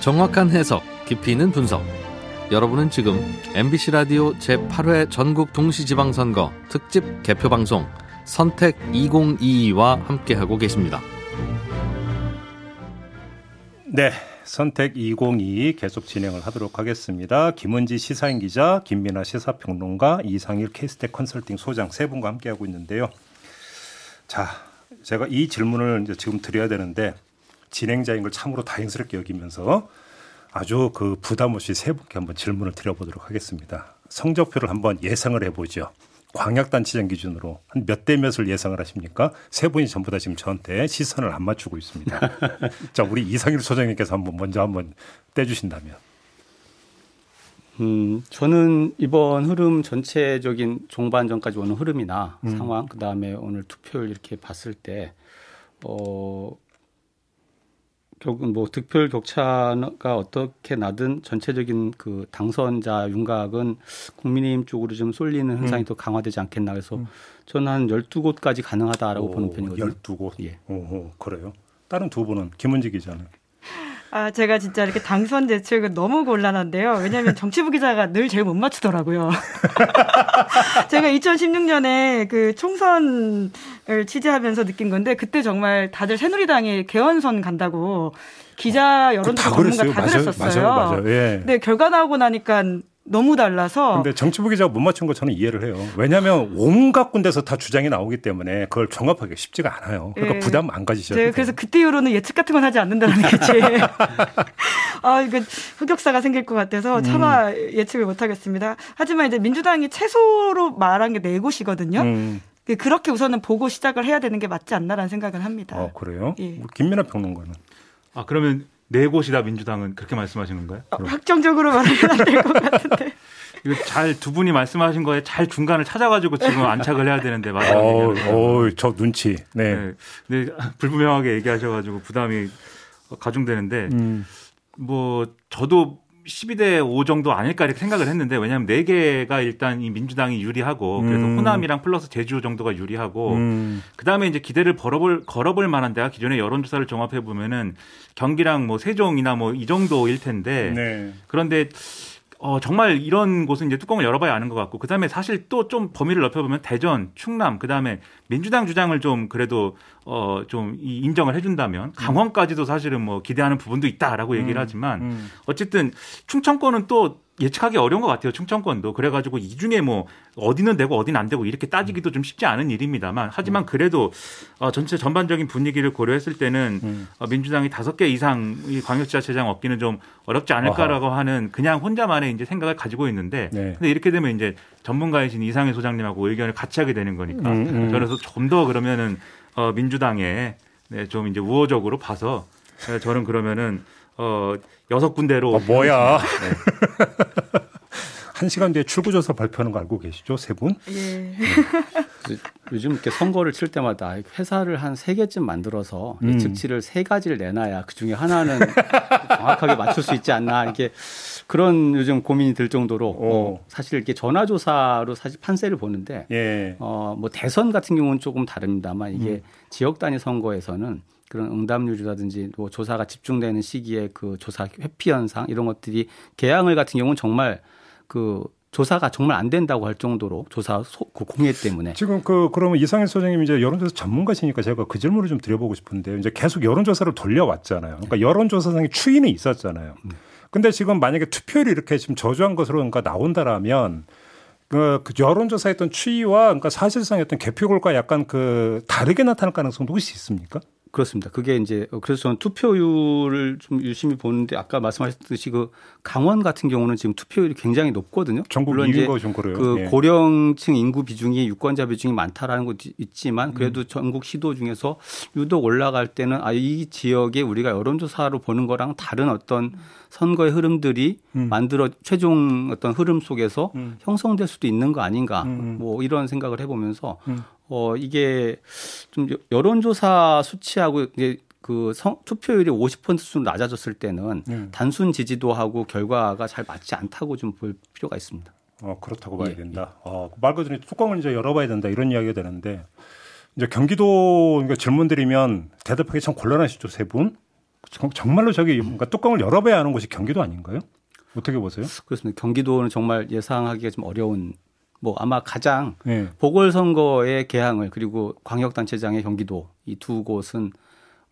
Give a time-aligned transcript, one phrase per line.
[0.00, 1.82] 정확한 해석, 깊이 있는 분석.
[2.50, 3.20] 여러분은 지금
[3.54, 7.86] MBC 라디오 제8회 전국 동시지방선거 특집 개표 방송
[8.24, 11.00] 선택 2022와 함께하고 계십니다.
[13.86, 14.12] 네.
[14.44, 17.50] 선택 2022 계속 진행을 하도록 하겠습니다.
[17.50, 23.10] 김은지 시사인 기자, 김민아 시사평론가, 이상일 케이스텍 컨설팅 소장 세 분과 함께하고 있는데요.
[24.26, 24.48] 자,
[25.02, 27.14] 제가 이 질문을 이제 지금 드려야 되는데
[27.70, 29.88] 진행자인 걸 참으로 다행스럽게 여기면서
[30.52, 33.94] 아주 그 부담 없이 세 분께 한번 질문을 드려보도록 하겠습니다.
[34.08, 35.90] 성적표를 한번 예상을 해보죠.
[36.34, 39.32] 광역단체장 기준으로 한 몇 대 몇을 예상을 하십니까?
[39.50, 42.20] 세 분이 전부 다 지금 저한테 시선을 안 맞추고 있습니다.
[42.92, 44.92] 자, 우리 이상일 소장님께서 한번 먼저 한번
[45.34, 45.94] 떼주신다면.
[47.80, 52.56] 음, 저는 이번 흐름 전체적인 종반전까지 오는 흐름이나 음.
[52.58, 55.12] 상황, 그 다음에 오늘 투표율 이렇게 봤을 때,
[55.84, 56.56] 어,
[58.20, 63.76] 결국 뭐 득표율 격차가 어떻게 나든 전체적인 그 당선자 윤곽은
[64.16, 65.84] 국민의힘 쪽으로 좀 쏠리는 현상이 음.
[65.84, 67.06] 더 강화되지 않겠나 그래서 음.
[67.46, 69.94] 저는 한 12곳까지 가능하다라고 오, 보는 편이거든요.
[70.02, 70.44] 12곳.
[70.44, 70.58] 예.
[70.68, 71.52] 오, 그래요.
[71.88, 73.26] 다른 두 분은 김은지 기자는
[74.10, 77.00] 아, 제가 진짜 이렇게 당선 대책은 너무 곤란한데요.
[77.02, 79.30] 왜냐하면 정치부 기자가 늘 제일 못 맞추더라고요.
[80.88, 83.50] 제가 2016년에 그 총선을
[84.06, 88.14] 취재하면서 느낀 건데 그때 정말 다들 새누리당에 개헌선 간다고
[88.56, 90.62] 기자 여론조사 전문가 다 그랬었어요.
[90.62, 91.10] 맞아요, 맞아요.
[91.10, 91.36] 예.
[91.38, 92.64] 근데 결과 나오고 나니까
[93.10, 93.94] 너무 달라서.
[94.02, 95.76] 근데 정치부 기자가 못 맞춘 거 저는 이해를 해요.
[95.96, 100.12] 왜냐하면 온갖 군데서 다 주장이 나오기 때문에 그걸 종합하기 쉽지가 않아요.
[100.14, 100.38] 그러니까 네.
[100.40, 103.60] 부담 안 가지셔도 네, 그래서 그때 이후로는 예측 같은 건 하지 않는다는 게 제.
[105.02, 105.40] 아, 이거
[105.78, 107.54] 흑역사가 생길 것 같아서 차마 음.
[107.72, 108.76] 예측을 못 하겠습니다.
[108.96, 112.00] 하지만 이제 민주당이 최소로 말한 게 네 곳이거든요.
[112.02, 112.40] 음.
[112.64, 115.76] 그 그렇게 우선은 보고 시작을 해야 되는 게 맞지 않나라는 생각을 합니다.
[115.76, 116.34] 어, 그래요?
[116.38, 116.60] 예.
[116.74, 117.52] 김민아 평론가는.
[118.14, 120.82] 아, 그러면 네 곳이다 민주당은 그렇게 말씀하신 건가요?
[120.90, 123.14] 어, 확정적으로 말하면 안 될 것 같은데.
[123.66, 127.78] 이거 잘 두 분이 말씀하신 거에 잘 중간을 찾아가지고 지금 안착을 해야 되는데 맞아요.
[127.78, 129.36] 어, 어, 저 눈치.
[129.52, 129.74] 네.
[129.74, 129.94] 네.
[130.28, 130.46] 네.
[130.78, 132.48] 불분명하게 얘기하셔가지고 부담이
[133.18, 134.24] 가중되는데 음.
[134.76, 141.02] 뭐 저도 12대 5 정도 아닐까 이렇게 생각을 했는데 왜냐하면 4개가 일단 이 민주당이 유리하고
[141.02, 141.38] 그래서 음.
[141.38, 143.82] 호남이랑 플러스 제주 정도가 유리하고 음.
[143.96, 147.74] 그다음에 이제 기대를 걸어볼 걸어볼 만한 데가 기존의 여론조사를 종합해 보면은
[148.14, 151.12] 경기랑 뭐 세종이나 뭐 이 정도일 텐데 네.
[151.26, 151.68] 그런데
[152.40, 155.90] 어, 정말 이런 곳은 이제 뚜껑을 열어봐야 아는 것 같고, 그 다음에 사실 또 좀
[155.92, 159.76] 범위를 넓혀보면 대전, 충남, 그 다음에 민주당 주장을 좀 그래도
[160.06, 165.30] 어, 좀 인정을 해준다면 강원까지도 사실은 뭐 기대하는 부분도 있다라고 얘기를 음, 하지만 음.
[165.46, 165.92] 어쨌든
[166.26, 168.32] 충청권은 또 예측하기 어려운 것 같아요.
[168.32, 168.94] 충청권도.
[168.94, 170.06] 그래가지고 이 중에 뭐
[170.36, 173.66] 어디는 되고 어디는 안 되고 이렇게 따지기도 좀 쉽지 않은 일입니다만 하지만 음.
[173.66, 174.12] 그래도
[174.58, 177.08] 어, 전체 전반적인 분위기를 고려했을 때는 음.
[177.18, 181.18] 어, 민주당이 다섯 개 이상 이 광역지자체장 얻기는 좀 어렵지 않을까라고 어하.
[181.18, 183.74] 하는 그냥 혼자만의 이제 생각을 가지고 있는데 네.
[183.78, 187.90] 근데 이렇게 되면 이제 전문가이신 이상해 소장님하고 의견을 같이 하게 되는 거니까 음, 음.
[187.90, 189.18] 저는 좀 더 그러면은
[189.56, 190.54] 어, 민주당에
[190.88, 192.46] 네, 좀 이제 우호적으로 봐서
[193.02, 193.82] 저는 그러면은
[194.18, 194.54] 어
[194.90, 196.18] 여섯 군데로 어, 뭐야?
[196.18, 197.58] 네.
[198.34, 200.76] 한 시간 뒤에 출구조사 발표하는 거 알고 계시죠, 세 분?
[200.90, 200.92] 예.
[200.92, 202.36] 네.
[202.72, 206.34] 요즘 이렇게 선거를 칠 때마다 회사를 한 세 개쯤 만들어서 음.
[206.34, 208.58] 예측치를 세 가지를 내놔야 그 중에 하나는
[209.36, 210.90] 정확하게 맞출 수 있지 않나 이렇게
[211.46, 216.76] 그런 요즘 고민이 들 정도로 어, 사실 이렇게 전화 조사로 사실 판세를 보는데 예.
[216.78, 219.42] 어뭐 대선 같은 경우는 조금 다릅니다만 이게 음.
[219.70, 226.08] 지역 단위 선거에서는 그런 응답률이라든지 뭐 조사가 집중되는 시기에 그 조사 회피 현상 이런 것들이
[226.36, 227.60] 개항을 같은 경우는 정말
[228.06, 232.78] 그 조사가 정말 안 된다고 할 정도로 조사 소, 그 공해 때문에 지금 그 그러면
[232.78, 237.96] 이상일 소장님 이제 여론조사 전문가시니까 제가 그 질문을 좀 드려보고 싶은데 이제 계속 여론조사를 돌려왔잖아요.
[237.96, 239.94] 그러니까 여론조사상의 추이는 있었잖아요.
[240.04, 240.10] 네.
[240.50, 244.04] 근데 지금 만약에 투표율이 이렇게 지금 저조한 것으로 그러니까 나온다라면
[244.68, 250.60] 그, 그 여론조사했던 추이와 그러니까 사실상 어떤 개표골과 약간 그 다르게 나타날 가능성도 혹시 있습니까?
[250.92, 251.30] 그렇습니다.
[251.30, 255.70] 그게 이제 그래서 저는 투표율을 좀 유심히 보는데 아까 말씀하셨듯이 그
[256.02, 258.42] 강원 같은 경우는 지금 투표율이 굉장히 높거든요.
[258.50, 259.84] 전국 물론 이제 그 예.
[259.86, 263.84] 고령층 인구 비중이 유권자 비중이 많다라는 것도 있지만 그래도 음.
[263.88, 264.96] 전국 시도 중에서
[265.36, 269.72] 유독 올라갈 때는 아 이 지역에 우리가 여론조사로 보는 거랑 다른 어떤
[270.10, 271.48] 선거의 흐름들이 음.
[271.48, 273.96] 만들어 최종 어떤 흐름 속에서 음.
[274.00, 275.48] 형성될 수도 있는 거 아닌가 음.
[275.48, 275.76] 음.
[275.78, 277.42] 뭐 이런 생각을 해보면서 음.
[277.68, 278.56] 어, 이게
[279.10, 284.68] 좀 여론조사 수치하고 이제 그 성, 투표율이 50% 수준 낮아졌을 때는 음.
[284.72, 288.52] 단순 지지도하고 결과가 잘 맞지 않다고 좀 볼 필요가 있습니다.
[288.82, 289.94] 어, 그렇다고 봐야 예, 된다.
[289.96, 290.00] 예.
[290.04, 292.84] 어, 말 그대로 뚜껑을 이제 열어봐야 된다 이런 이야기가 되는데
[293.56, 297.36] 이제 경기도 그러니까 질문 드리면 대답하기 참 곤란하시죠 세 분.
[298.14, 300.78] 정말로 저기 뭔가 뚜껑을 열어봐야 하는 곳이 경기도 아닌가요?
[301.36, 301.86] 어떻게 보세요?
[302.06, 302.40] 그렇습니다.
[302.40, 304.52] 경기도는 정말 예상하기가 좀 어려운
[305.00, 306.28] 뭐 아마 가장 네.
[306.38, 310.72] 보궐선거의 개항을 그리고 광역단체장의 경기도 이 두 곳은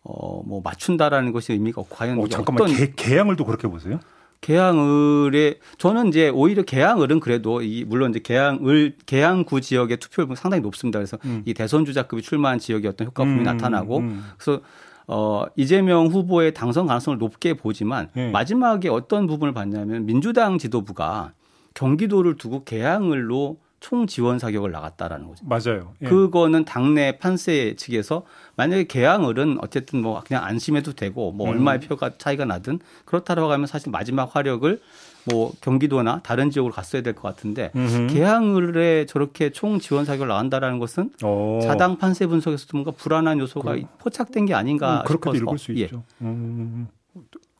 [0.03, 3.99] 어뭐 맞춘다라는 것이 의미가 없고 과연 어, 잠깐만 어떤 개, 개항을도 그렇게 보세요?
[4.39, 10.99] 개항을에 저는 이제 오히려 개항을은 그래도 이 물론 이제 개항을 개항구 지역의 투표율은 상당히 높습니다.
[10.99, 11.43] 그래서 음.
[11.45, 14.23] 이 대선 주자급이 출마한 지역의 어떤 효과품이 음, 나타나고 음.
[14.37, 14.61] 그래서
[15.07, 18.29] 어 이재명 후보의 당선 가능성을 높게 보지만 네.
[18.31, 21.33] 마지막에 어떤 부분을 봤냐면 민주당 지도부가
[21.77, 25.45] 경기도를 두고 개항을로 총 지원 사격을 나갔다라는 거죠.
[25.45, 25.93] 맞아요.
[26.01, 26.07] 예.
[26.07, 28.23] 그거는 당내 판세 측에서
[28.55, 31.51] 만약에 개항을은 어쨌든 뭐 그냥 안심해도 되고 뭐 음.
[31.51, 34.81] 얼마의 표가 차이가 나든 그렇다라고 하면 사실 마지막 화력을
[35.29, 38.07] 뭐 경기도나 다른 지역으로 갔어야 될 것 같은데 음흠.
[38.07, 41.59] 개항을에 저렇게 총 지원 사격을 나간다라는 것은 어.
[41.61, 43.87] 자당 판세 분석에서도 뭔가 불안한 요소가 그럼.
[43.99, 45.83] 포착된 게 아닌가 음, 그렇게도 싶어서 읽을 수 예.
[45.83, 46.03] 있죠.
[46.21, 46.87] 음,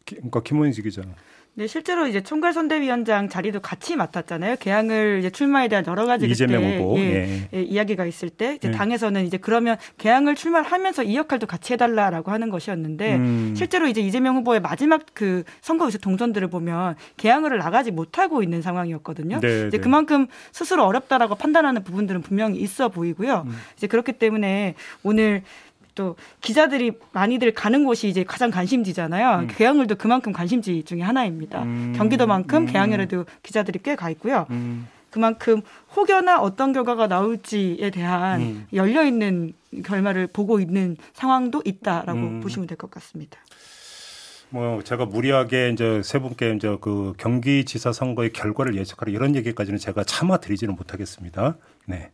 [0.06, 1.04] 기- 그러니까 김원식 기자.
[1.58, 4.58] 네, 실제로 이제 총괄 선대위원장 자리도 같이 맡았잖아요.
[4.60, 7.00] 개항을 이제 출마에 대한 여러 가지 이재명 그때 후보.
[7.00, 7.50] 예, 예.
[7.52, 8.72] 예, 이야기가 있을 때 이제 예.
[8.72, 13.54] 당에서는 이제 그러면 개항을 출마를 하면서 이 역할도 같이 해달라라고 하는 것이었는데 음.
[13.58, 19.40] 실제로 이제 이재명 후보의 마지막 그 선거에서 동선들을 보면 개항을 나가지 못하고 있는 상황이었거든요.
[19.40, 19.78] 네, 이제 네.
[19.80, 23.46] 그만큼 스스로 어렵다라고 판단하는 부분들은 분명히 있어 보이고요.
[23.48, 23.58] 음.
[23.76, 25.42] 이제 그렇기 때문에 오늘
[25.98, 29.48] 또 기자들이 많이들 가는 곳이 이제 가장 관심지잖아요.
[29.58, 31.64] 개항을도 그만큼 관심지 중에 하나입니다.
[31.64, 31.94] 음.
[31.98, 32.66] 경기도만큼 음.
[32.68, 34.46] 개항을에도 기자들이 꽤 가 있고요.
[34.52, 34.88] 음.
[35.10, 35.62] 그만큼
[35.96, 38.68] 혹여나 어떤 결과가 나올지에 대한 음.
[38.74, 39.54] 열려 있는
[39.84, 42.40] 결말을 보고 있는 상황도 있다라고 음.
[42.42, 43.40] 보시면 될 것 같습니다.
[44.50, 50.04] 뭐 제가 무리하게 이제 세 분께 이제 그 경기지사 선거의 결과를 예측하라 이런 얘기까지는 제가
[50.04, 51.58] 차마 드리지는 못하겠습니다.
[51.88, 52.12] 네.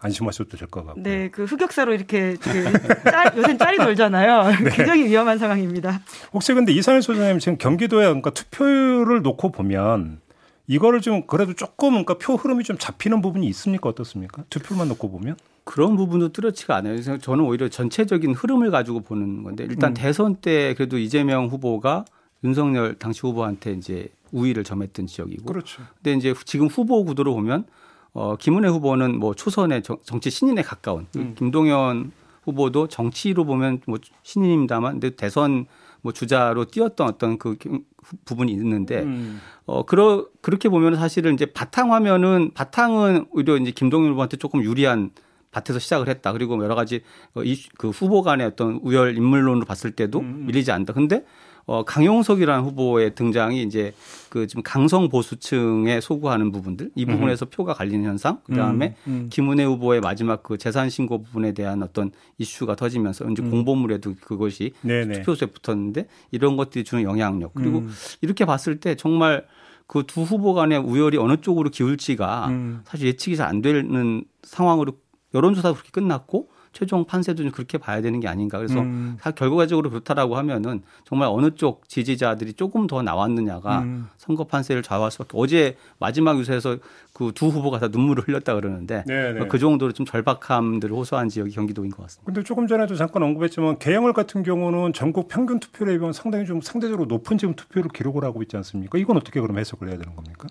[0.00, 1.02] 안심하셔도 될 것 같고요.
[1.02, 2.72] 네, 그 흑역사로 이렇게 그
[3.10, 4.44] 짤, 요새 짤이 돌잖아요.
[4.64, 4.70] 네.
[4.70, 6.00] 굉장히 위험한 상황입니다.
[6.32, 10.20] 혹시 근데 이상일 소장님 지금 경기도에 그러니까 투표율을 놓고 보면
[10.66, 14.44] 이거를 좀 그래도 조금 그러니까 표 흐름이 좀 잡히는 부분이 있습니까 어떻습니까?
[14.50, 16.94] 투표만 놓고 보면 그런 부분도 뚜렷치가 않아요.
[16.94, 19.94] 그래서 저는 오히려 전체적인 흐름을 가지고 보는 건데 일단 음.
[19.94, 22.04] 대선 때 그래도 이재명 후보가
[22.44, 25.82] 윤석열 당시 후보한테 이제 우위를 점했던 지역이고 그렇죠.
[25.96, 27.64] 근데 이제 지금 후보 구도로 보면
[28.12, 31.34] 어 김은혜 후보는 뭐 초선의 정, 정치 신인에 가까운 음.
[31.38, 32.12] 김동연
[32.44, 35.66] 후보도 정치로 보면 뭐 신인입니다만 근데 대선
[36.02, 37.84] 뭐 주자로 뛰었던 어떤 그 경-
[38.24, 39.40] 부분이 있는데 음.
[39.66, 45.10] 어 그러 그렇게 보면 사실은 이제 바탕 화면은 바탕은 오히려 이제 김동연 후보한테 조금 유리한
[45.52, 46.32] 밭에서 시작을 했다.
[46.32, 47.02] 그리고 여러 가지
[47.34, 50.44] 어, 이, 그 후보 간의 어떤 우열 인물론으로 봤을 때도 음.
[50.46, 50.92] 밀리지 않다.
[50.92, 51.24] 근데
[51.70, 53.94] 어, 강용석이라는 후보의 등장이 이제
[54.28, 58.40] 그 지금 강성 보수층에 소구하는 부분들 이 부분에서 표가 갈리는 현상.
[58.42, 59.26] 그 다음에 음, 음.
[59.30, 64.88] 김은혜 후보의 마지막 그 재산 신고 부분에 대한 어떤 이슈가 터지면서 이제 공보물에도 그것이 음.
[64.88, 65.20] 네네.
[65.20, 67.90] 투표소에 붙었는데 이런 것들이 주는 영향력 그리고 음.
[68.20, 69.46] 이렇게 봤을 때 정말
[69.86, 72.80] 그 두 후보 간의 우열이 어느 쪽으로 기울지가 음.
[72.84, 74.94] 사실 예측이 잘 안 되는 상황으로
[75.34, 78.58] 여론조사도 그렇게 끝났고 최종 판세도 좀 그렇게 봐야 되는 게 아닌가.
[78.58, 79.16] 그래서 음.
[79.20, 84.08] 사- 결과적으로 그렇다라고 하면은 정말 어느 쪽 지지자들이 조금 더 나왔느냐가 음.
[84.16, 85.30] 선거 판세를 좌우할 수밖에.
[85.34, 86.76] 어제 마지막 유세에서
[87.12, 89.48] 그 두 후보가 다 눈물을 흘렸다 그러는데 네네.
[89.48, 92.24] 그 정도로 좀 절박함들을 호소한 지역이 경기도인 것 같습니다.
[92.24, 97.04] 근데 조금 전에도 잠깐 언급했지만 개항을 같은 경우는 전국 평균 투표율에 비하면 상당히 좀 상대적으로
[97.06, 98.96] 높은 지금 투표를 기록을 하고 있지 않습니까?
[98.96, 100.48] 이건 어떻게 그럼 해석을 해야 되는 겁니까?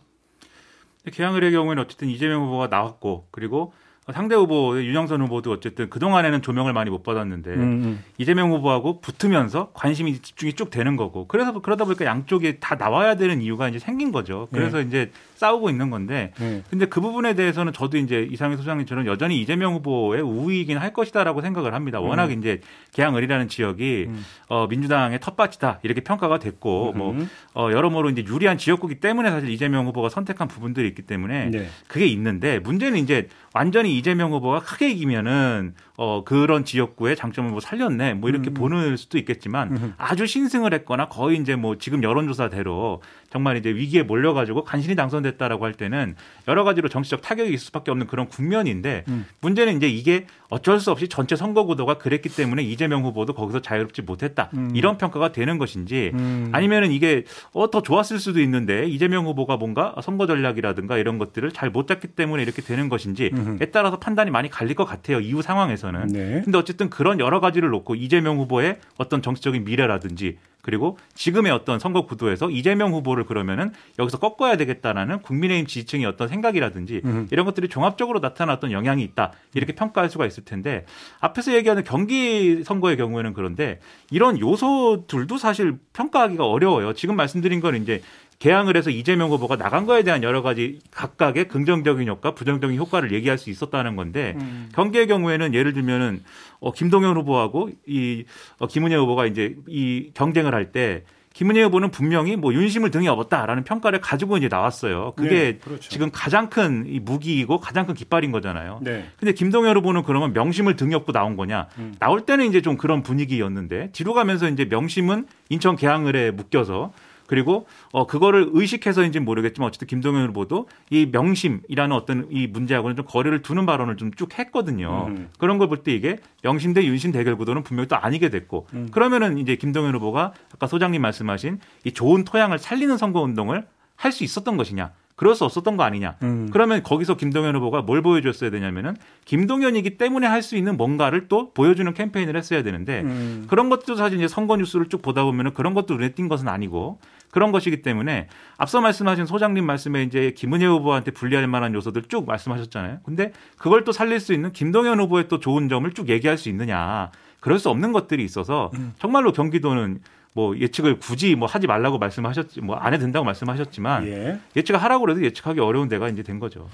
[1.12, 3.74] 개항을의 경우에는 어쨌든 이재명 후보가 나왔고 그리고
[4.13, 9.72] 상대 후보 윤영선 후보도 어쨌든 그 동안에는 조명을 많이 못 받았는데 음, 이재명 후보하고 붙으면서
[9.74, 14.12] 관심이 집중이 쭉 되는 거고 그래서 그러다 보니까 양쪽이 다 나와야 되는 이유가 이제 생긴
[14.12, 14.48] 거죠.
[14.51, 16.63] 그래서 이제 싸우고 있는 건데 네.
[16.70, 21.74] 근데 그 부분에 대해서는 저도 이제 이상희 소장님처럼 여전히 이재명 후보의 우위이긴 할 것이다라고 생각을
[21.74, 22.00] 합니다.
[22.00, 22.62] 워낙 이제
[22.94, 24.25] 개항을이라는 지역이 음.
[24.48, 27.30] 어, 민주당의 텃밭이다 이렇게 평가가 됐고 뭐 음.
[27.54, 31.70] 어, 여러모로 이제 유리한 지역구기 때문에 사실 이재명 후보가 선택한 부분들이 있기 때문에 네.
[31.88, 38.15] 그게 있는데 문제는 이제 완전히 이재명 후보가 크게 이기면은 어 그런 지역구의 장점을 뭐 살렸네
[38.15, 39.94] 뭐 이렇게 보는 수도 있겠지만 음.
[39.98, 45.74] 아주 신승을 했거나 거의 이제 뭐 지금 여론조사대로 정말 이제 위기에 몰려가지고 간신히 당선됐다라고 할
[45.74, 46.15] 때는
[46.48, 49.25] 여러 가지로 정치적 타격이 있을 수밖에 없는 그런 국면인데 음.
[49.39, 54.01] 문제는 이제 이게 어쩔 수 없이 전체 선거 구도가 그랬기 때문에 이재명 후보도 거기서 자유롭지
[54.01, 54.71] 못했다 음.
[54.74, 56.50] 이런 평가가 되는 것인지 음.
[56.51, 61.69] 아니면은 이게 어, 더 좋았을 수도 있는데 이재명 후보가 뭔가 선거 전략이라든가 이런 것들을 잘
[61.69, 63.31] 못 잡기 때문에 이렇게 되는 것인지에.
[63.71, 65.19] 따라서 판단이 많이 갈릴 것 같아요.
[65.19, 66.07] 이후 상황에서는.
[66.07, 66.41] 네.
[66.43, 72.06] 근데 어쨌든 그런 여러 가지를 놓고 이재명 후보의 어떤 정치적인 미래라든지 그리고 지금의 어떤 선거
[72.06, 77.28] 구도에서 이재명 후보를 그러면은 여기서 꺾어야 되겠다라는 국민의힘 지지층의 어떤 생각이라든지 음.
[77.32, 80.86] 이런 것들이 종합적으로 나타났던 영향이 있다 이렇게 평가할 수가 있을 텐데
[81.22, 83.80] 앞에서 얘기하는 경기 선거의 경우에는 그런데
[84.12, 86.94] 이런 요소들도 사실 평가하기가 어려워요.
[86.94, 88.01] 지금 말씀드린 건 이제
[88.39, 93.38] 개항을 해서 이재명 후보가 나간 거에 대한 여러 가지 각각의 긍정적인 효과, 부정적인 효과를 얘기할
[93.38, 94.69] 수 있었다는 건데 음.
[94.74, 96.24] 경기의 경우에는 예를 들면은
[96.62, 98.24] 어, 김동연 후보하고 이
[98.58, 101.03] 어, 김은혜 후보가 이제 이 경쟁을 할때
[101.34, 105.13] 김은혜 후보는 분명히 뭐 윤심을 등에 업었다라는 평가를 가지고 이제 나왔어요.
[105.15, 105.89] 그게 네, 그렇죠.
[105.89, 108.79] 지금 가장 큰이 무기이고 가장 큰 깃발인 거잖아요.
[108.81, 109.05] 네.
[109.17, 111.67] 근데 김동연 후보는 그러면 명심을 등에 업고 나온 거냐?
[111.77, 111.93] 음.
[112.00, 116.91] 나올 때는 이제 좀 그런 분위기였는데 뒤로 가면서 이제 명심은 인천 계양을에 묶여서
[117.29, 123.05] 그리고 어 그거를 의식해서인지 는 모르겠지만 어쨌든 김동연 후보도 이 명심이라는 어떤 이 문제하고는 좀
[123.07, 125.05] 거리를 두는 발언을 좀 쭉 했거든요.
[125.09, 125.29] 음.
[125.38, 128.88] 그런 걸 볼 때 이게 명심 대 윤심 대결 구도는 분명히 또 아니게 됐고 음.
[128.91, 134.24] 그러면은 이제 김동연 후보가 아까 소장님 말씀하신 이 좋은 토양을 살리는 선거 운동을 할 수
[134.24, 134.91] 있었던 것이냐?
[135.17, 136.15] 그럴 수 없었던 거 아니냐?
[136.24, 136.48] 음.
[136.53, 138.95] 그러면 거기서 김동연 후보가 뭘 보여줬어야 되냐면은
[139.25, 143.45] 김동연이기 때문에 할 수 있는 뭔가를 또 보여주는 캠페인을 했어야 되는데 음.
[143.50, 147.00] 그런 것도 사실 이제 선거 뉴스를 쭉 보다 보면은 그런 것도 눈에 띈 것은 아니고
[147.31, 153.00] 그런 것이기 때문에 앞서 말씀하신 소장님 말씀에 이제 김은혜 후보한테 불리할 만한 요소들 쭉 말씀하셨잖아요.
[153.03, 157.12] 근데 그걸 또 살릴 수 있는 김동연 후보의 또 좋은 점을 쭉 얘기할 수 있느냐.
[157.39, 158.93] 그럴 수 없는 것들이 있어서 음.
[159.00, 160.01] 정말로 경기도는
[160.33, 164.39] 뭐 예측을 굳이 뭐 하지 말라고 말씀하셨지 뭐 안 해도 된다고 말씀하셨지만 예.
[164.55, 166.67] 예측을 하라고 그래도 예측하기 어려운 데가 이제 된 거죠.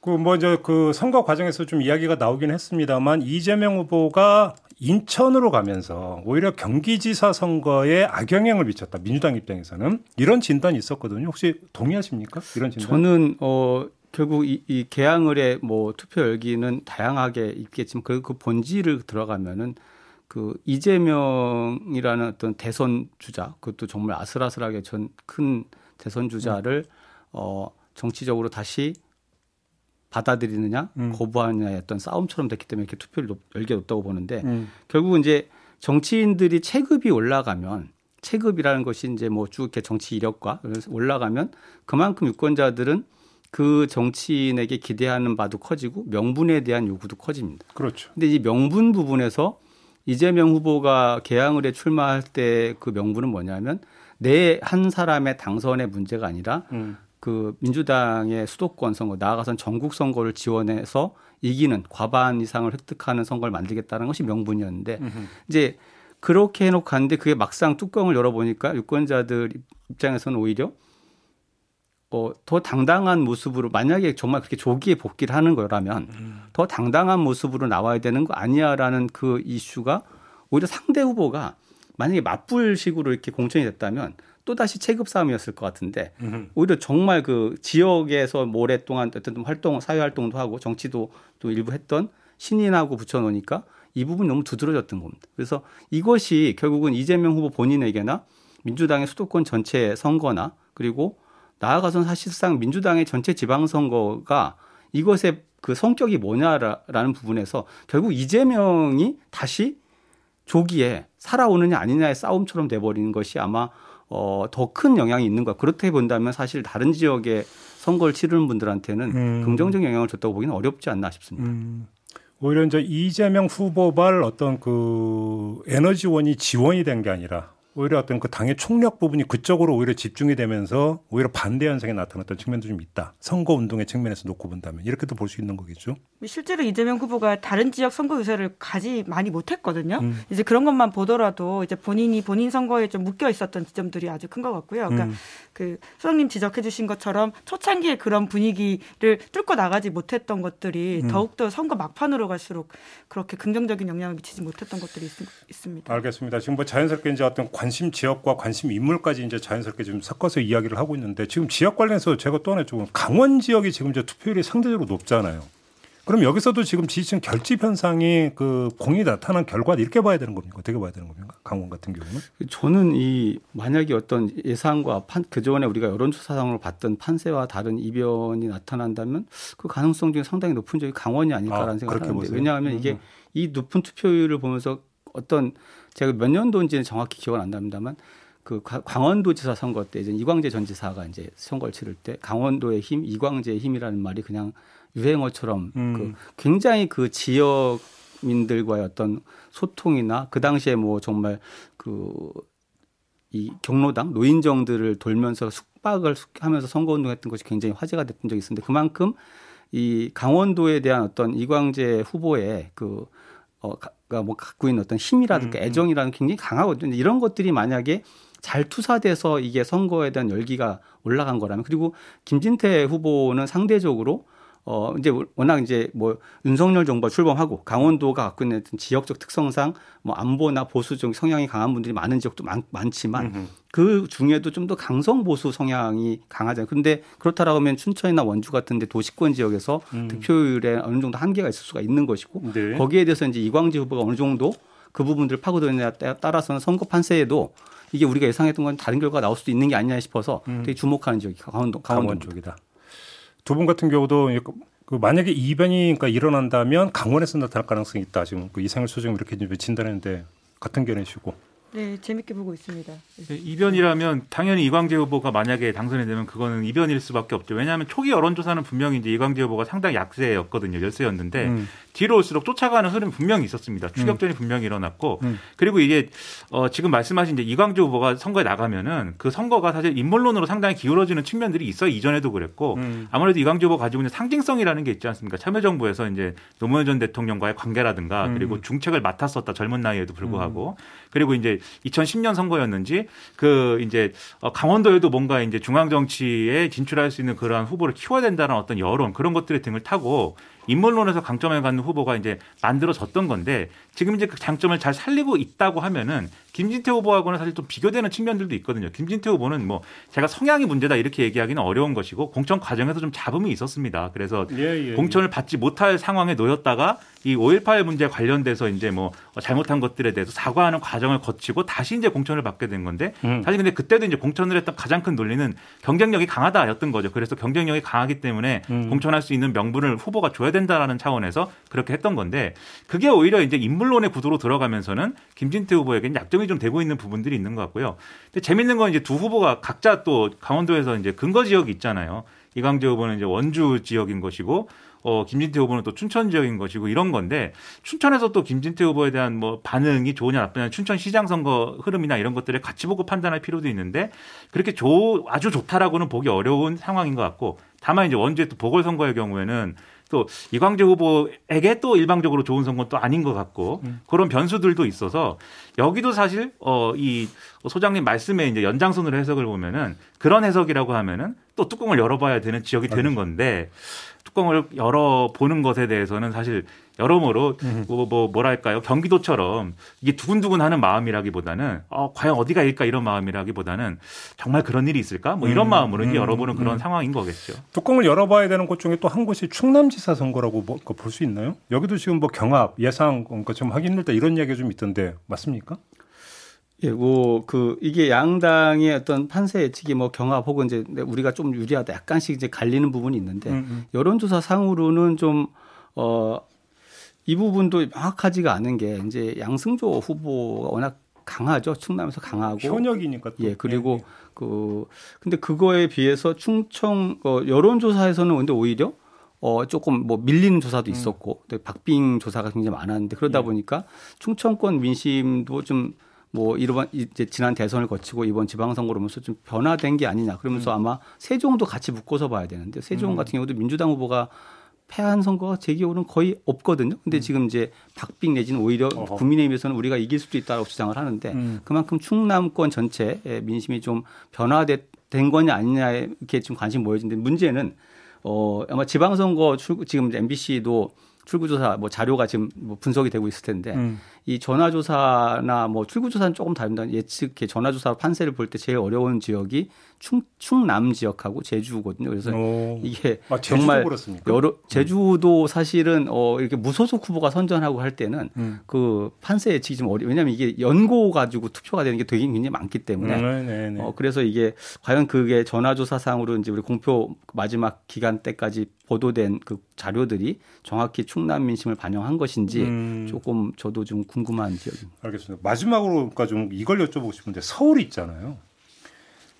[0.00, 7.32] 그 먼저 그 선거 과정에서 좀 이야기가 나오긴 했습니다만 이재명 후보가 인천으로 가면서 오히려 경기지사
[7.32, 8.98] 선거에 악영향을 미쳤다.
[8.98, 11.26] 민주당 입장에서는 이런 진단이 있었거든요.
[11.26, 12.40] 혹시 동의하십니까?
[12.56, 12.88] 이런 진단?
[12.88, 19.74] 저는 어 결국 이, 이 개항을의 뭐 투표 열기는 다양하게 있겠지만 그, 그 본질을 들어가면은
[20.28, 25.64] 그 이재명이라는 어떤 대선 주자 그것도 정말 아슬아슬하게 전 큰
[25.98, 26.84] 대선 주자를
[27.32, 28.92] 어 정치적으로 다시
[30.16, 31.12] 받아들이느냐 음.
[31.14, 34.68] 거부하느냐의 어떤 싸움처럼 됐기 때문에 이렇게 투표를 높, 열게 높다고 보는데 음.
[34.88, 35.48] 결국은 이제
[35.80, 37.90] 정치인들이 체급이 올라가면
[38.22, 41.52] 체급이라는 것이 이제 뭐 쭉 이렇게 정치 이력과 올라가면
[41.84, 43.04] 그만큼 유권자들은
[43.50, 47.64] 그 정치인에게 기대하는 바도 커지고 명분에 대한 요구도 커집니다.
[47.74, 48.10] 그렇죠.
[48.14, 49.60] 근데 이 명분 부분에서
[50.06, 53.80] 이재명 후보가 개항을에 출마할 때 그 명분은 뭐냐면
[54.18, 56.96] 내 한 사람의 당선의 문제가 아니라 음.
[57.26, 64.22] 그 민주당의 수도권 선거 나아가선 전국 선거를 지원해서 이기는 과반 이상을 획득하는 선거를 만들겠다는 것이
[64.22, 65.18] 명분이었는데 음흠.
[65.48, 65.76] 이제
[66.20, 69.50] 그렇게 해놓고 갔는데 그게 막상 뚜껑을 열어보니까 유권자들
[69.90, 70.70] 입장에서는 오히려
[72.12, 76.08] 어, 더 당당한 모습으로 만약에 정말 그렇게 조기에 복귀를 하는 거라면
[76.52, 80.04] 더 당당한 모습으로 나와야 되는 거 아니야라는 그 이슈가
[80.50, 81.56] 오히려 상대 후보가
[81.96, 84.14] 만약에 맞불식으로 이렇게 공천이 됐다면
[84.46, 86.46] 또 다시 체급 싸움이었을 것 같은데 음흠.
[86.54, 91.10] 오히려 정말 그 지역에서 뭐 오랫동안 어떤 활동 사회 활동도 하고 정치도
[91.40, 95.26] 또 일부 했던 신인하고 붙여놓으니까 이 부분이 너무 두드러졌던 겁니다.
[95.34, 98.24] 그래서 이것이 결국은 이재명 후보 본인에게나
[98.62, 101.18] 민주당의 수도권 전체 선거나 그리고
[101.58, 104.56] 나아가선 사실상 민주당의 전체 지방선거가
[104.92, 109.78] 이것의 그 성격이 뭐냐라는 부분에서 결국 이재명이 다시
[110.44, 113.70] 조기에 살아오느냐 아니냐의 싸움처럼 돼버리는 것이 아마
[114.08, 115.54] 어, 더 큰 영향이 있는 거야.
[115.56, 117.44] 그렇게 본다면 사실 다른 지역에
[117.78, 119.42] 선거를 치르는 분들한테는 음.
[119.44, 121.48] 긍정적 영향을 줬다고 보기는 어렵지 않나 싶습니다.
[121.48, 121.86] 음.
[122.40, 128.56] 오히려 이제 이재명 후보발 어떤 그 에너지원이 지원이 된 게 아니라 오히려 어떤 그 당의
[128.56, 133.12] 총력 부분이 그쪽으로 오히려 집중이 되면서 오히려 반대 현상이 나타났던 측면도 좀 있다.
[133.20, 135.96] 선거 운동의 측면에서 놓고 본다면 이렇게도 볼 수 있는 거겠죠.
[136.24, 139.98] 실제로 이재명 후보가 다른 지역 선거 유세를 가지 많이 못했거든요.
[140.00, 140.20] 음.
[140.30, 144.52] 이제 그런 것만 보더라도 이제 본인이 본인 선거에 좀 묶여 있었던 지점들이 아주 큰 것
[144.52, 144.88] 같고요.
[144.88, 145.14] 그러니까 음.
[145.52, 151.08] 그 소장님 지적해주신 것처럼 초창기에 그런 분위기를 뚫고 나가지 못했던 것들이 음.
[151.08, 152.68] 더욱더 선거 막판으로 갈수록
[153.08, 155.10] 그렇게 긍정적인 영향을 미치지 못했던 것들이 있,
[155.50, 155.92] 있습니다.
[155.92, 156.38] 알겠습니다.
[156.38, 160.94] 지금 뭐 자연스럽게 이제 어떤 관심 지역과 관심 인물까지 이제 자연스럽게 좀 섞어서 이야기를 하고
[160.96, 165.42] 있는데 지금 지역 관련해서 제가 또 하나 좀 강원 지역이 지금 이제 투표율이 상대적으로 높잖아요.
[166.06, 170.56] 그럼 여기서도 지금 지지층 결집 현상이 그 공이 나타난 결과 이렇게 봐야 되는 겁니까?
[170.60, 171.34] 어떻게 봐야 되는 겁니까?
[171.42, 172.20] 강원 같은 경우는?
[172.48, 179.26] 저는 이 만약에 어떤 예상과 판, 그 전에 우리가 여론조사상으로 봤던 판세와 다른 이변이 나타난다면
[179.56, 182.36] 그 가능성 중에 상당히 높은 적이 강원이 아닐까라는 아, 생각을 하는데 보세요?
[182.36, 182.78] 왜냐하면 음.
[182.78, 182.98] 이게
[183.34, 184.82] 이 높은 투표율을 보면서
[185.16, 185.52] 어떤
[185.94, 187.96] 제가 몇 년도인지는 정확히 기억은 안 납니다만
[188.42, 193.04] 그 가- 강원도지사 선거 때 이제 이광재 전 지사가 이제 선거를 치를 때 강원도의 힘,
[193.04, 194.52] 이광재의 힘이라는 말이 그냥
[194.94, 195.92] 유행어처럼 음.
[195.94, 199.20] 그 굉장히 그 지역민들과의 어떤
[199.50, 201.40] 소통이나 그 당시에 뭐 정말
[201.76, 202.32] 그
[203.32, 209.12] 이 경로당 노인정들을 돌면서 숙박을 하면서 선거 운동했던 것이 굉장히 화제가 됐던 적이 있었는데 그만큼
[209.72, 213.04] 이 강원도에 대한 어떤 이광재 후보의 그
[213.60, 215.66] 어, 가, 뭐 갖고 있는 어떤 힘이라든가 음, 음.
[215.66, 216.94] 애정이라는 굉장히 강하거든요.
[216.94, 218.02] 이런 것들이 만약에
[218.40, 221.94] 잘 투사돼서 이게 선거에 대한 열기가 올라간 거라면 그리고
[222.24, 224.26] 김진태 후보는 상대적으로
[224.68, 230.64] 어 이제 워낙 이제 뭐 윤석열 정부가 출범하고 강원도가 갖고 있는 지역적 특성상 뭐 안보나
[230.64, 233.46] 보수적 성향이 강한 분들이 많은 지역도 많, 많지만 음흠.
[233.72, 236.66] 그 중에도 좀 더 강성 보수 성향이 강하잖아요.
[236.66, 240.08] 그런데 그렇다라고 하면 춘천이나 원주 같은 데 도시권 지역에서 음.
[240.08, 242.76] 득표율에 어느 정도 한계가 있을 수가 있는 것이고 네.
[242.76, 244.52] 거기에 대해서 이제 이광재 후보가 어느 정도
[244.90, 247.52] 그 부분들을 파고드느냐에 따라서는 선거 판세에도
[247.92, 250.64] 이게 우리가 예상했던 건 다른 결과가 나올 수도 있는 게 아니냐 싶어서 음.
[250.64, 252.56] 되게 주목하는 지역이 강원도 강원도 쪽이다.
[253.46, 254.28] 두 분 같은 경우도
[254.84, 258.24] 그 만약에 이변이 그러니까 일어난다면 강원에서 나타날 가능성이 있다.
[258.24, 260.24] 지금 그 이상을 소정 이렇게 진단했는데
[260.60, 261.32] 같은 견해시고.
[261.72, 262.92] 네, 재밌게 보고 있습니다.
[263.28, 267.54] 네, 이변이라면 당연히 이광재 후보가 만약에 당선이 되면 그거는 이변일 수밖에 없죠.
[267.54, 270.80] 왜냐하면 초기 여론조사는 분명히 이제 이광재 후보가 상당히 약세였거든요.
[270.80, 271.68] 열세였는데 음.
[271.92, 273.88] 뒤로 올수록 쫓아가는 흐름이 분명히 있었습니다.
[273.88, 274.36] 추격전이 음.
[274.36, 275.38] 분명히 일어났고 음.
[275.56, 276.08] 그리고 이게
[276.50, 281.66] 어 지금 말씀하신 이제 이광재 후보가 선거에 나가면은 그 선거가 사실 인물론으로 상당히 기울어지는 측면들이
[281.66, 283.08] 있어 이전에도 그랬고 음.
[283.10, 285.36] 아무래도 이광재 후보가 가지고 있는 상징성이라는 게 있지 않습니까?
[285.36, 288.34] 참여정부에서 이제 노무현 전 대통령과의 관계라든가 음.
[288.34, 291.06] 그리고 중책을 맡았었다 젊은 나이에도 불구하고 음.
[291.10, 297.36] 그리고 이제 2010년 선거였는지 그 이제 어, 강원도에도 뭔가 이제 중앙 정치에 진출할 수 있는
[297.36, 302.38] 그러한 후보를 키워야 된다는 어떤 여론 그런 것들의 등을 타고 인물론에서 강점을 갖는 후보가 이제
[302.62, 308.10] 만들어졌던 건데 지금 이제 그 장점을 잘 살리고 있다고 하면은 김진태 후보하고는 사실 좀 비교되는
[308.10, 308.88] 측면들도 있거든요.
[308.90, 314.10] 김진태 후보는 뭐 제가 성향이 문제다 이렇게 얘기하기는 어려운 것이고 공천 과정에서 좀 잡음이 있었습니다.
[314.14, 314.94] 그래서 예, 예, 예.
[314.94, 320.80] 공천을 받지 못할 상황에 놓였다가 이 5.18 문제 관련돼서 이제 뭐 잘못한 것들에 대해서 사과하는
[320.80, 323.42] 과정을 거치고 다시 이제 공천을 받게 된 건데 음.
[323.44, 327.10] 사실 근데 그때도 이제 공천을 했던 가장 큰 논리는 경쟁력이 강하다였던 거죠.
[327.10, 328.88] 그래서 경쟁력이 강하기 때문에 음.
[328.88, 332.54] 공천할 수 있는 명분을 후보가 줘야 된다라는 차원에서 그렇게 했던 건데
[332.86, 337.62] 그게 오히려 이제 인물론의 구도로 들어가면서는 김진태 후보에게는 약점이 좀 되고 있는 부분들이 있는 것
[337.62, 337.96] 같고요.
[338.32, 342.24] 근데 재밌는 건 이제 두 후보가 각자 또 강원도에서 이제 근거 지역이 있잖아요.
[342.54, 344.68] 이광재 후보는 이제 원주 지역인 것이고
[345.02, 347.52] 어, 김진태 후보는 또 춘천 지역인 것이고 이런 건데
[347.84, 352.60] 춘천에서 또 김진태 후보에 대한 뭐 반응이 좋으냐 나쁘냐 춘천 시장 선거 흐름이나 이런 것들을
[352.60, 354.10] 같이 보고 판단할 필요도 있는데
[354.50, 359.76] 그렇게 조, 아주 좋다라고는 보기 어려운 상황인 것 같고 다만 이제 원주의 또 보궐선거의 경우에는
[360.10, 364.00] 또 이광재 후보에게 또 일방적으로 좋은 선거는 또 아닌 것 같고 음.
[364.06, 365.38] 그런 변수들도 있어서
[365.78, 367.28] 여기도 사실 어 이
[367.68, 373.14] 소장님 말씀에 이제 연장선으로 해석을 보면은 그런 해석이라고 하면은 또 뚜껑을 열어봐야 되는 지역이 되는
[373.14, 373.70] 건데
[374.26, 376.64] 뚜껑을 열어 보는 것에 대해서는 사실
[376.98, 377.58] 여러모로
[377.88, 383.98] 뭐, 뭐 뭐랄까요 경기도처럼 이게 두근두근하는 마음이라기보다는 어, 과연 어디가 일까 이런 마음이라기보다는
[384.38, 386.58] 정말 그런 일이 있을까 뭐 이런 음, 마음으로 음, 열어보는 음.
[386.58, 387.54] 그런 상황인 거겠죠.
[387.72, 391.54] 뚜껑을 열어봐야 되는 곳 중에 또 한 곳이 충남지사 선거라고 뭐, 볼수 있나요?
[391.70, 395.76] 여기도 지금 뭐 경합 예상 그러니까 좀 하기 힘들다 이런 이야기가 좀 있던데 맞습니까?
[396.82, 401.92] 예, 뭐, 그, 이게 양당의 어떤 판세 예측이 뭐 경합 혹은 이제 우리가 좀 유리하다
[401.92, 403.84] 약간씩 이제 갈리는 부분이 있는데 음, 음.
[403.94, 405.46] 여론조사 상으로는 좀,
[405.94, 406.38] 어,
[407.24, 411.74] 이 부분도 명확하지가 않은 게 이제 양승조 후보가 워낙 강하죠.
[411.74, 412.58] 충남에서 강하고.
[412.60, 413.36] 현역이니까 또.
[413.40, 414.04] 예, 그리고 네.
[414.34, 414.84] 그,
[415.18, 418.92] 근데 그거에 비해서 충청, 어, 여론조사에서는 근데 오히려
[419.40, 420.92] 어 조금 뭐 밀리는 조사도 음.
[420.92, 421.58] 있었고 음.
[421.62, 423.42] 박빙 조사가 굉장히 많았는데 그러다 예.
[423.42, 423.84] 보니까
[424.18, 425.92] 충청권 민심도 좀
[426.36, 430.76] 뭐 이번 이제 지난 대선을 거치고 이번 지방선거로 면서 좀 변화된 게 아니냐 그러면서 음.
[430.76, 433.16] 아마 세종도 같이 묶어서 봐야 되는데 세종 음.
[433.16, 434.28] 같은 경우도 민주당 후보가
[434.88, 436.96] 패한 선거가 제 기억으로는 거의 없거든요.
[437.02, 437.20] 근데 음.
[437.20, 439.16] 지금 이제 박빙 내지는 오히려 어허.
[439.16, 441.60] 국민의힘에서는 우리가 이길 수도 있다고 주장을 하는데 음.
[441.64, 447.74] 그만큼 충남권 전체의 민심이 좀 변화된 거냐 아니냐 이렇게 좀 관심 모여진데 문제는
[448.22, 450.90] 어 아마 지방선거 출 지금 MBC도
[451.26, 454.00] 출구조사 뭐 자료가 지금 뭐 분석이 되고 있을 텐데 음.
[454.24, 456.88] 이 전화조사나 뭐 출구조사는 조금 다릅니다.
[456.90, 462.10] 예측 전화조사 판세를 볼 때 제일 어려운 지역이 충, 충남 지역하고 제주거든요.
[462.10, 462.80] 그래서 오.
[462.82, 464.32] 이게 아, 정말 그렇습니까?
[464.32, 464.54] 여러 음.
[464.68, 468.60] 제주도 사실은 어 이렇게 무소속 후보가 선전하고 할 때는 음.
[468.66, 470.06] 그 판세 예측이 좀 어려.
[470.06, 473.80] 왜냐하면 이게 연고 가지고 투표가 되는 게 되게 굉장히 많기 때문에 음, 네, 네.
[473.82, 480.38] 어 그래서 이게 과연 그게 전화조사상으로 이제 우리 공표 마지막 기간 때까지 보도된 그 자료들이
[480.62, 483.06] 정확히 충남 민심을 반영한 것인지 음.
[483.08, 484.98] 조금 저도 좀 궁금한 지역입니다.
[485.02, 485.40] 알겠습니다.
[485.42, 488.38] 마지막으로 그러니까 좀 이걸 여쭤보고 싶은데 서울 있잖아요.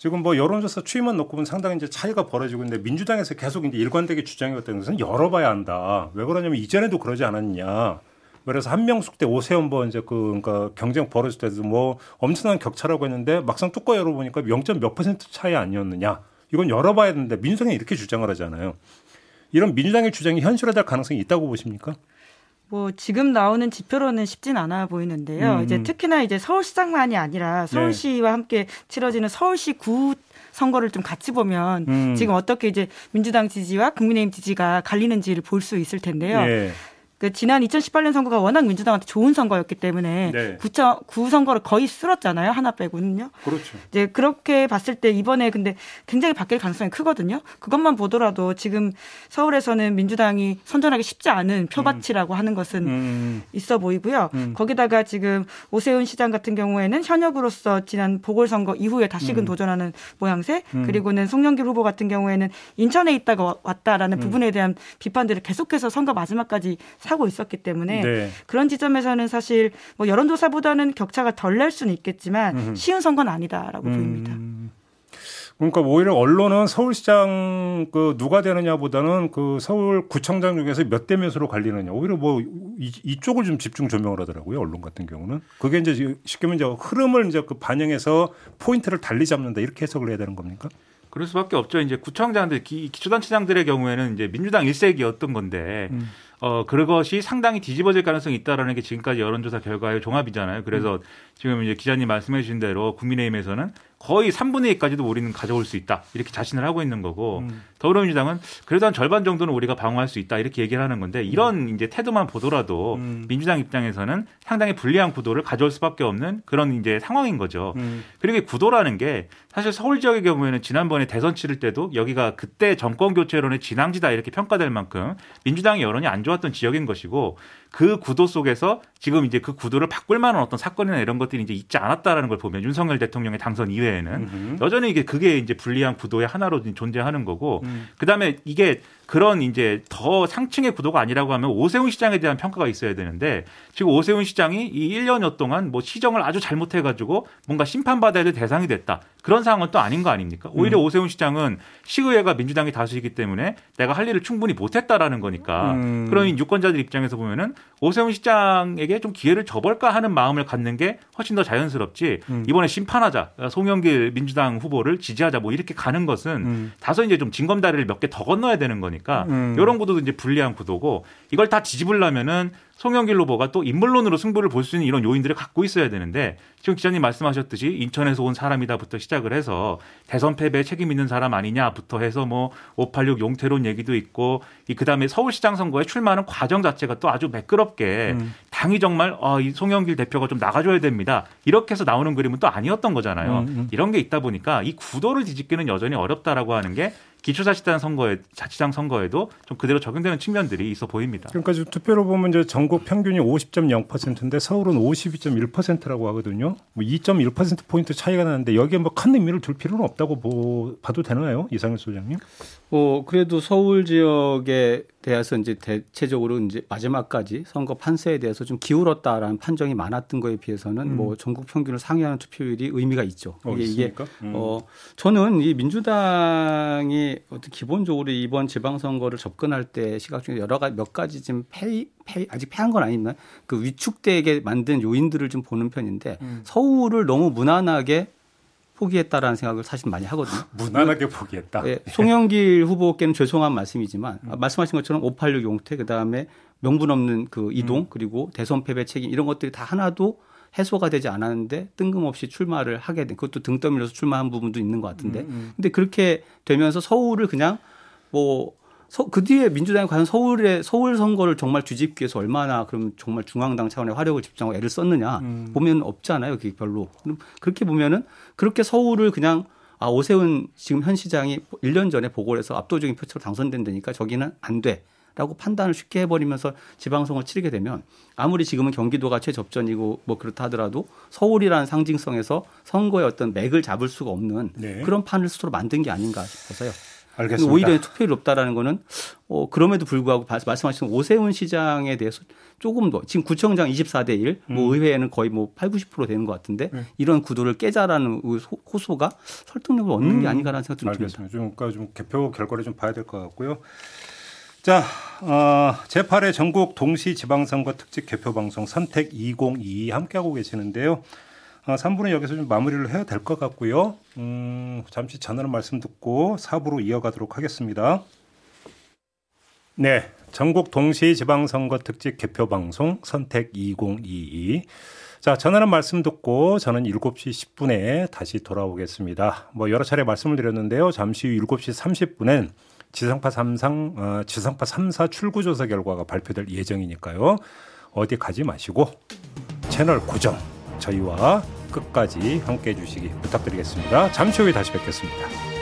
[0.07, 4.23] 지금 뭐 여론조사 추이만 놓고 보면 상당히 이제 차이가 벌어지고 있는데 민주당에서 계속 이제 일관되게
[4.23, 6.11] 주장해왔던 것은 열어봐야 한다.
[6.15, 7.99] 왜 그러냐면 이전에도 그러지 않았냐.
[8.45, 13.41] 그래서 한명숙 때 오세훈 번 이제 그 그러니까 경쟁 벌어질 때도 뭐 엄청난 격차라고 했는데
[13.41, 14.63] 막상 뚜껑 열어보니까 0.
[14.79, 16.21] 몇 퍼센트 차이 아니었느냐.
[16.53, 18.75] 이건 열어봐야 되는데 민주당이 이렇게 주장을 하잖아요.
[19.51, 21.97] 이런 민주당의 주장이 현실화될 가능성이 있다고 보십니까?
[22.69, 25.59] 뭐 지금 나오는 지표로는 쉽진 않아 보이는데요.
[25.59, 25.65] 음.
[25.65, 28.33] 이제 특히나 이제 서울시장만이 아니라 서울시와 네.
[28.33, 30.15] 함께 치러지는 서울시 구
[30.53, 32.15] 선거를 좀 같이 보면 음.
[32.17, 36.41] 지금 어떻게 이제 민주당 지지와 국민의힘 지지가 갈리는지를 볼 수 있을 텐데요.
[36.45, 36.73] 네.
[37.19, 40.57] 그 지난 2018년 선거가 워낙 민주당한테 좋은 선거였기 때문에 네.
[40.57, 43.31] 구청 구 선거를 거의 쓸었잖아요 하나 빼고는요.
[43.43, 43.79] 그렇죠.
[43.89, 45.77] 이제 그렇게 봤을 때 이번에 근데
[46.07, 47.41] 굉장히 바뀔 가능성이 크거든요.
[47.59, 48.93] 그것만 보더라도 지금
[49.31, 52.39] 서울에서는 민주당이 선전하기 쉽지 않은 표밭이라고 음.
[52.39, 53.43] 하는 것은 음.
[53.55, 54.29] 있어 보이고요.
[54.35, 54.53] 음.
[54.55, 59.45] 거기다가 지금 오세훈 시장 같은 경우에는 현역으로서 지난 보궐선거 이후에 다시금 음.
[59.47, 60.85] 도전하는 모양새 음.
[60.85, 64.21] 그리고는 송영길 후보 같은 경우에는 인천에 있다가 왔다라는 음.
[64.21, 68.31] 부분에 대한 비판들을 계속해서 선거 마지막까지 하고 있었기 때문에 네.
[68.47, 72.75] 그런 지점에서는 사실 뭐 여론조사보다는 격차가 덜 날 수는 있겠지만 음흠.
[72.77, 73.93] 쉬운 선거는 아니다라고 음.
[73.93, 74.37] 보입니다.
[75.59, 82.17] 그러니까 오히려 언론은 서울시장 그 누가 되느냐보다는 그 서울구청장 중에서 몇 대 몇으로 갈리느냐 오히려
[82.17, 87.27] 뭐 이, 이쪽을 좀 집중 조명을 하더라고요 언론 같은 경우는 그게 이제 쉽게 말하면 흐름을
[87.29, 90.69] 이제 그 반영해서 포인트를 달리 잡는다 이렇게 해석을 해야 되는 겁니까?
[91.09, 91.81] 그럴 수밖에 없죠.
[91.81, 96.11] 이제 구청장들 기 초단체장들의 경우에는 이제 민주당 일색이었던 건데 음.
[96.41, 100.65] 어 그것이 상당히 뒤집어질 가능성이 있다라는 게 지금까지 여론조사 결과의 종합이잖아요.
[100.65, 101.01] 그래서 음.
[101.35, 103.73] 지금 이제 기자님 말씀해 주신 대로 국민의힘에서는
[104.07, 106.05] 거의 3분의 2까지도 우리는 가져올 수 있다.
[106.15, 107.65] 이렇게 자신을 하고 있는 거고 음.
[107.81, 110.39] 더불어민주당은 그래도 한 절반 정도는 우리가 방어할 수 있다.
[110.39, 111.75] 이렇게 얘기를 하는 건데 이런 음.
[111.75, 113.25] 이제 태도만 보더라도 음.
[113.27, 117.75] 민주당 입장에서는 상당히 불리한 구도를 가져올 수밖에 없는 그런 이제 상황인 거죠.
[117.79, 118.05] 음.
[118.21, 123.59] 그리고 구도라는 게 사실 서울 지역의 경우에는 지난번에 대선 치를 때도 여기가 그때 정권 교체론의
[123.59, 125.15] 진앙지다 이렇게 평가될 만큼
[125.45, 127.39] 민주당의 여론이 안 좋았던 지역인 것이고
[127.73, 131.79] 그 구도 속에서 지금 이제 그 구도를 바꿀 만한 어떤 사건이나 이런 것들이 이제 있지
[131.79, 134.57] 않았다라는 걸 보면 윤석열 대통령의 당선 이외에는 음흠.
[134.63, 137.89] 여전히 이게 그게 이제 불리한 구도의 하나로 존재하는 거고 음.
[137.99, 143.45] 그다음에 이게 그런 이제 더 상층의 구도가 아니라고 하면 오세훈 시장에 대한 평가가 있어야 되는데
[143.73, 148.67] 지금 오세훈 시장이 이 1년여 동안 뭐 시정을 아주 잘못해 가지고 뭔가 심판받아야 될 대상이
[148.67, 149.01] 됐다.
[149.23, 150.51] 그런 상황은 또 아닌 거 아닙니까?
[150.53, 150.85] 오히려 음.
[150.85, 156.07] 오세훈 시장은 시의회가 민주당이 다수이기 때문에 내가 할 일을 충분히 못했다라는 거니까 음.
[156.09, 161.43] 그런 유권자들 입장에서 보면은 오세훈 시장에게 좀 기회를 줘볼까 하는 마음을 갖는 게 훨씬 더
[161.43, 162.45] 자연스럽지 음.
[162.49, 166.73] 이번에 심판하자 송영길 민주당 후보를 지지하자 뭐 이렇게 가는 것은 음.
[166.81, 168.96] 다소 이제 좀 징검다리를 몇 개 더 건너야 되는 거니까
[169.29, 169.55] 음.
[169.59, 174.77] 이런 구도도 이제 불리한 구도고 이걸 다 뒤집으려면은 송영길 후보가 또 인물론으로 승부를 볼 수
[174.77, 180.37] 있는 이런 요인들을 갖고 있어야 되는데 지금 기자님 말씀하셨듯이 인천에서 온 사람이다부터 시작을 해서 대선
[180.37, 185.85] 패배에 책임 있는 사람 아니냐부터 해서 뭐 586 용태론 얘기도 있고 이 그다음에 서울시장 선거에
[185.85, 188.35] 출마하는 과정 자체가 또 아주 매끄럽게 음.
[188.51, 191.25] 당이 정말 어, 이 송영길 대표가 좀 나가줘야 됩니다.
[191.47, 193.39] 이렇게 해서 나오는 그림은 또 아니었던 거잖아요.
[193.41, 193.69] 음, 음.
[193.71, 196.93] 이런 게 있다 보니까 이 구도를 뒤집기는 여전히 어렵다라고 하는 게
[197.27, 201.29] 기초자치단 선거에 자치장 선거에도 좀 그대로 적용되는 측면들이 있어 보입니다.
[201.31, 206.55] 그러니까 지금 투표로 보면 이제 전국 평균이 50.0%인데 서울은 52.1%라고 하거든요.
[206.73, 211.49] 뭐 2.1% 포인트 차이가 나는데 여기에 뭐 큰 의미를 둘 필요는 없다고 보, 봐도 되나요,
[211.51, 212.19] 이상일 소장님?
[212.71, 219.75] 어 그래도 서울 지역에 대해서 이제 대체적으로 이제 마지막까지 선거 판세에 대해서 좀 기울었다라는 판정이
[219.75, 220.97] 많았던 거에 비해서는 음.
[220.97, 223.39] 뭐 전국 평균을 상회하는 투표율이 의미가 있죠.
[223.45, 224.33] 어, 이게, 이게 음.
[224.35, 224.63] 어
[224.97, 231.23] 저는 이 민주당이 어떤 기본적으로 이번 지방선거를 접근할 때 시각 중에 여러 가지 몇 가지
[231.23, 233.15] 지금 패, 패 아직 패한 건 아니지만
[233.47, 236.41] 그 위축되게 만든 요인들을 좀 보는 편인데 음.
[236.43, 238.09] 서울을 너무 무난하게
[238.77, 240.43] 포기했다라는 생각을 사실 많이 하거든요.
[240.57, 241.63] 무난하게 포기했다.
[241.63, 244.33] 네, 송영길 후보께는 죄송한 말씀이지만 음.
[244.39, 246.27] 말씀하신 것처럼 586 용태 그다음에
[246.61, 247.87] 명분 없는 그 이동 음.
[247.91, 250.19] 그리고 대선 패배 책임 이런 것들이 다 하나도
[250.59, 255.21] 해소가 되지 않았는데 뜬금없이 출마를 하게 된 그것도 등 떠밀려서 출마한 부분도 있는 것 같은데
[255.21, 255.53] 음, 음.
[255.57, 257.59] 근데 그렇게 되면서 서울을 그냥
[258.11, 258.53] 뭐
[258.89, 263.69] 서, 그 뒤에 민주당이 과연 서울에 서울 선거를 정말 뒤집기 위해서 얼마나 그럼 정말 중앙당
[263.69, 265.51] 차원의 화력을 집중하고 애를 썼느냐 음.
[265.53, 266.37] 보면 없잖아요.
[266.39, 266.89] 그게 별로.
[267.03, 268.05] 그럼 그렇게 보면은
[268.37, 269.45] 그렇게 서울을 그냥
[269.79, 274.85] 아 오세훈 지금 현 시장이 1년 전에 해서 압도적인 표차로 당선된다니까 저기는 안 돼.
[275.17, 277.83] 라고 판단을 쉽게 해버리면서 지방선거를 치르게 되면
[278.17, 284.51] 아무리 지금은 경기도가 최접전이고 뭐 그렇다 하더라도 서울이라는 상징성에서 선거의 어떤 맥을 잡을 수가 없는
[284.57, 284.83] 네.
[284.83, 286.71] 그런 판을 스스로 만든 게 아닌가 싶어서요.
[287.17, 287.53] 알겠습니다.
[287.53, 288.81] 오히려 투표율이 높다라는 거는
[289.29, 292.23] 어, 그럼에도 불구하고 말씀하신 오세훈 시장에 대해서
[292.59, 294.75] 조금 더 지금 구청장 24대 1, 뭐 음.
[294.75, 296.85] 의회에는 거의 뭐 8, 90% 되는 것 같은데 네.
[296.99, 298.23] 이런 구도를 깨자라는
[298.73, 299.11] 호소가
[299.47, 300.21] 설득력을 얻는 음.
[300.23, 300.99] 게 아닌가라는 생각이 듭니다.
[301.03, 301.33] 알겠습니다.
[301.33, 303.59] 좀, 그러니까 좀 개표 결과를 좀 봐야 될 것 같고요.
[304.63, 304.83] 자,
[305.21, 311.03] 어, 제8회 전국 동시 지방선거 특집 개표 방송 선택 2022 함께하고 계시는데요.
[311.67, 313.97] 어, 3부는 여기서 좀 마무리를 해야 될 것 같고요.
[314.19, 318.03] 음, 잠시 전하는 말씀 듣고 4부로 이어가도록 하겠습니다.
[319.75, 320.11] 네.
[320.33, 324.63] 전국 동시 지방선거 특집 개표 방송 선택 2022.
[325.21, 329.51] 자, 전하는 말씀 듣고 저는 7시 10분에 다시 돌아오겠습니다.
[329.55, 330.91] 뭐 여러 차례 말씀을 드렸는데요.
[330.93, 332.51] 잠시 후 7시 30분엔
[332.93, 337.37] 지상파 3상 어, 지상파 3사 출구 조사 결과가 발표될 예정이니까요.
[337.93, 338.91] 어디 가지 마시고
[339.69, 340.37] 채널 고정
[340.79, 344.13] 저희와 끝까지 함께 해 주시기 부탁드리겠습니다.
[344.13, 345.56] 잠시 후에 다시 뵙겠습니다.